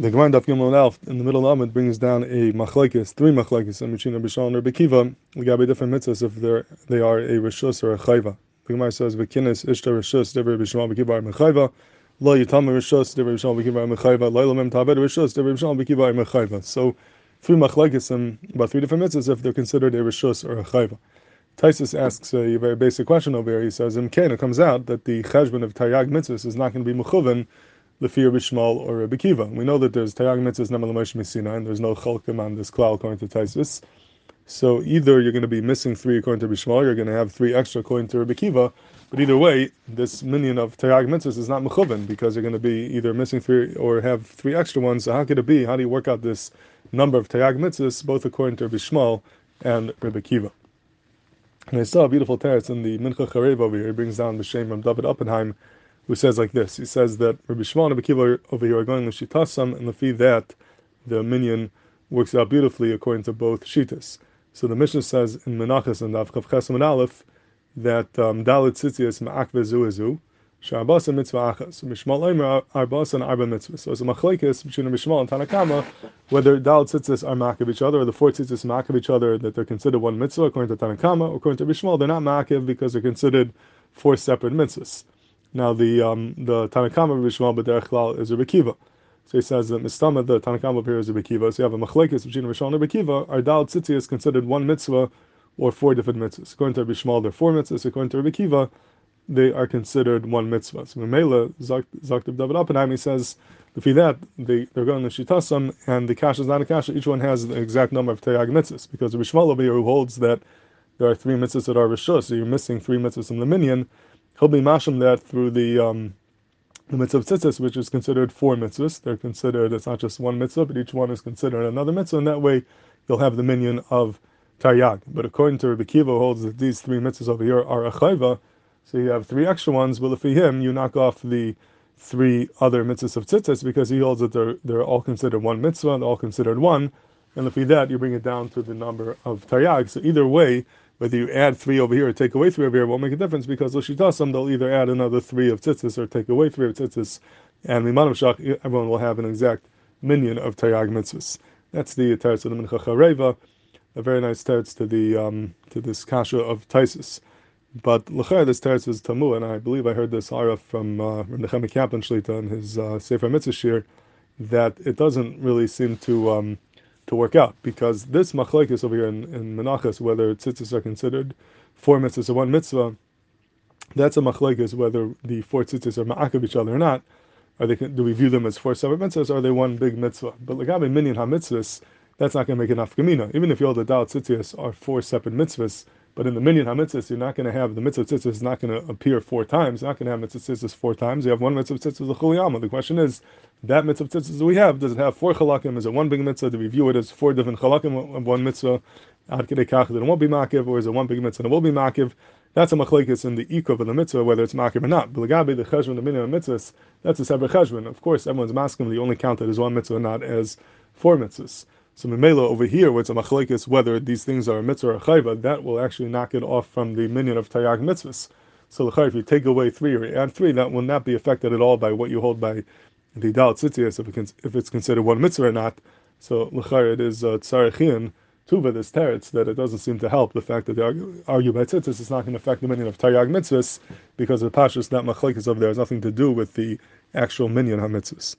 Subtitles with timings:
[0.00, 3.32] The Gemara Daf Gimel Alf in the middle of Amid brings down a machlekes, three
[3.32, 5.14] machlekes, between Rabbi Shimon and Rabbi Kiva.
[5.36, 8.34] We got different mitzvahs if they're they are a rishus or a chayva.
[8.64, 11.70] The Gemara says v'kinis ishta rishus dever Rabbi Shimon Rabbi Kiva mechayva.
[12.18, 14.32] Lo yitam rishus dever Rabbi Shimon Rabbi Kiva mechayva.
[14.32, 16.64] Lo yilmem tabed rishus dever Rabbi Shimon Rabbi Kiva mechayva.
[16.64, 16.96] So
[17.42, 20.96] three machlekes and about three different mitzvahs if they're considered a rishus or a chayva.
[21.58, 23.62] Taisus asks a very basic question over here.
[23.62, 26.72] He says, "In Kane, it comes out that the cheshbon of Taryag mitzvahs is not
[26.72, 27.46] going to be mechuven
[28.00, 29.44] Lefir Bishmal or Rabbi Kiva.
[29.44, 32.94] We know that there's Taryag Mitzvahs Nemal Moshe and there's no Chalkim on this klal
[32.94, 33.82] according to Taisus.
[34.46, 37.30] So either you're going to be missing three according to Bishmal, you're going to have
[37.30, 38.72] three extra according to Rabbi Kiva.
[39.10, 42.58] But either way, this minion of Taryag Mitzvahs is not Mechuvan because you're going to
[42.58, 45.04] be either missing three or have three extra ones.
[45.04, 45.64] So how could it be?
[45.64, 46.50] How do you work out this
[46.92, 49.20] number of Taryag Mitzvahs, both according to Bishmal
[49.60, 50.50] and Rabbi Kiva?
[51.70, 53.88] And I saw a beautiful text in the Mincha Charev over here.
[53.88, 55.54] He brings down the shame of David Oppenheim
[56.10, 56.76] who says like this.
[56.76, 59.86] He says that Rabbi Shimon and Rabbi Kiva over here are going to Shitasam, and
[59.86, 60.56] the fee that
[61.06, 61.70] the minion
[62.10, 64.18] works out beautifully according to both Shitas.
[64.52, 67.22] So the Mishnah says in Menachas and Avchav Chesam and Aleph
[67.76, 70.18] that um, Dalit Tzitzias Ma'akve Zuezu,
[70.60, 71.84] Sharbasa Mitzvah Achas.
[71.84, 73.78] Mishmal Eimer Arbasa and Arba Mitzvah.
[73.78, 75.84] So it's a machlekes between Mishmal and Tanakama
[76.30, 79.54] whether Dalit Tzitzis are Ma'akiv each other or the four Tzitzis Ma'akiv each other, that
[79.54, 83.00] they're considered one mitzvah according to Tanakama, according to Mishmal, they're not Ma'akiv because they're
[83.00, 83.52] considered
[83.92, 85.04] four separate mitzvahs.
[85.52, 88.74] Now the um, the Tanakama B'derech Klal is Rebbe Kiva.
[89.26, 91.52] So he says that Mistama, the Tanakama here is Rebbe Kiva.
[91.52, 93.26] So you have a machlekes between Rishmal and Rebbe Kiva.
[93.28, 95.10] Our Dal Tzitzi is considered one mitzvah
[95.58, 96.52] or four different mitzvahs.
[96.52, 97.84] According to Rishmal, they're four mitzvahs.
[97.84, 98.70] According to Kiva,
[99.28, 100.86] they are considered one mitzvah.
[100.86, 103.36] So Mimela, Zaktiv David Oppenheim, he says,
[103.76, 107.06] if that, they, they're going to Shitasam, and the kasha is not a kasha, each
[107.06, 108.90] one has the exact number of Tayag mitzvahs.
[108.90, 110.40] Because Rishmal over here who holds that
[110.98, 113.88] there are three mitzvahs that are Rishus, so you're missing three mitzvahs in the minion,
[114.40, 116.14] he'll be masham that through the um,
[116.88, 119.00] the mitzvah of tzitzis, which is considered four mitzvahs.
[119.00, 122.26] They're considered, it's not just one mitzvah, but each one is considered another mitzvah, and
[122.26, 122.64] that way
[123.06, 124.18] you'll have the minion of
[124.58, 125.02] taryag.
[125.06, 128.40] But according to Rabbi Kiva, holds that these three mitzvahs over here are a chayva,
[128.84, 131.54] so you have three extra ones, but if for him, you knock off the
[131.96, 135.98] three other mitzvahs of tzitzis because he holds that they're, they're all considered one mitzvah,
[135.98, 136.90] they're all considered one,
[137.36, 139.88] and if you that, you bring it down to the number of taryag.
[139.88, 140.64] So either way,
[141.00, 143.16] whether you add three over here or take away three over here won't make a
[143.16, 146.76] difference because Lashitasam they'll either add another three of tzitzis or take away three of
[146.76, 147.20] tzitzis,
[147.64, 149.64] and Mimanim Shach everyone will have an exact
[150.02, 151.38] minion of Taryag mitzvahs.
[151.72, 153.34] That's the teretz of the Mincha Chareva,
[153.96, 157.20] a very nice teretz to the um, to this kasha of Taisis.
[157.82, 161.22] But Lechar, this teretz is Tamu, and I believe I heard this Hara from uh,
[161.22, 163.84] Nechemia Kaplan Shlita in his uh, Sefer Mitzvah Shir,
[164.38, 166.58] that it doesn't really seem to um,
[167.10, 171.34] to work out because this machlekes over here in, in Menachas, whether tzitzis are considered
[171.74, 172.94] four mitzvahs or one mitzvah,
[173.96, 177.02] that's a machlekes whether the four tzitzis are ma'akav each other or not.
[177.58, 179.28] Are they do we view them as four separate mitzvahs?
[179.28, 180.34] Or are they one big mitzvah?
[180.40, 181.80] But lagabe minyan ha-mitzvahs,
[182.16, 183.34] that's not going to make an afkamina.
[183.34, 186.66] Even if you hold the dal tzitzis are four separate mitzvahs, but in the minyan
[186.66, 189.44] ha-mitzvahs, you're not going to have the mitzvah tzitzis is not going to appear four
[189.44, 189.80] times.
[189.80, 191.24] You're not going to have mitzvah tzitzis four times.
[191.24, 192.60] You have one mitzvah tzitzis the chuliyama.
[192.60, 193.20] The question is,
[193.62, 195.76] that mitzvah tzitzis that we have, does it have four chalakim?
[195.76, 196.50] Is it one big mitzvah?
[196.50, 198.82] Do we view it as four different chalakim of one mitzvah?
[199.28, 201.60] Ad that it won't be makiv, or is it one big mitzvah and it will
[201.60, 202.12] be makiv?
[202.54, 205.12] That's a machlekes in the ikov of the mitzvah, whether it's makiv or not.
[205.12, 206.72] But the the cheshvan, the minyan mitzvahs,
[207.02, 207.86] that's a separate cheshvan.
[207.86, 210.56] Of course, everyone's masking the only counted as one mitzvah, not as
[210.92, 211.66] four mitzvahs.
[212.00, 214.94] So Mimela over here, where it's a machlekes, whether these things are a mitzvah or
[214.94, 218.30] a chayva, that will actually knock it off from the minion of taryag mitzvahs.
[218.70, 221.60] So if you take away three or add three, that will not be affected at
[221.60, 222.64] all by what you hold by
[223.14, 225.78] the dal tzitzias if, it if it's considered one mitzvah or not.
[226.20, 228.12] So l'char it is uh, tzarechim
[228.48, 231.52] tuva this teretz that it doesn't seem to help the fact that they argue, argue
[231.52, 233.78] by tzitzis is not going to affect the minion of taryag mitzvahs
[234.16, 236.78] because the pashas that machlekes over there has nothing to do with the
[237.14, 238.36] actual minion of ha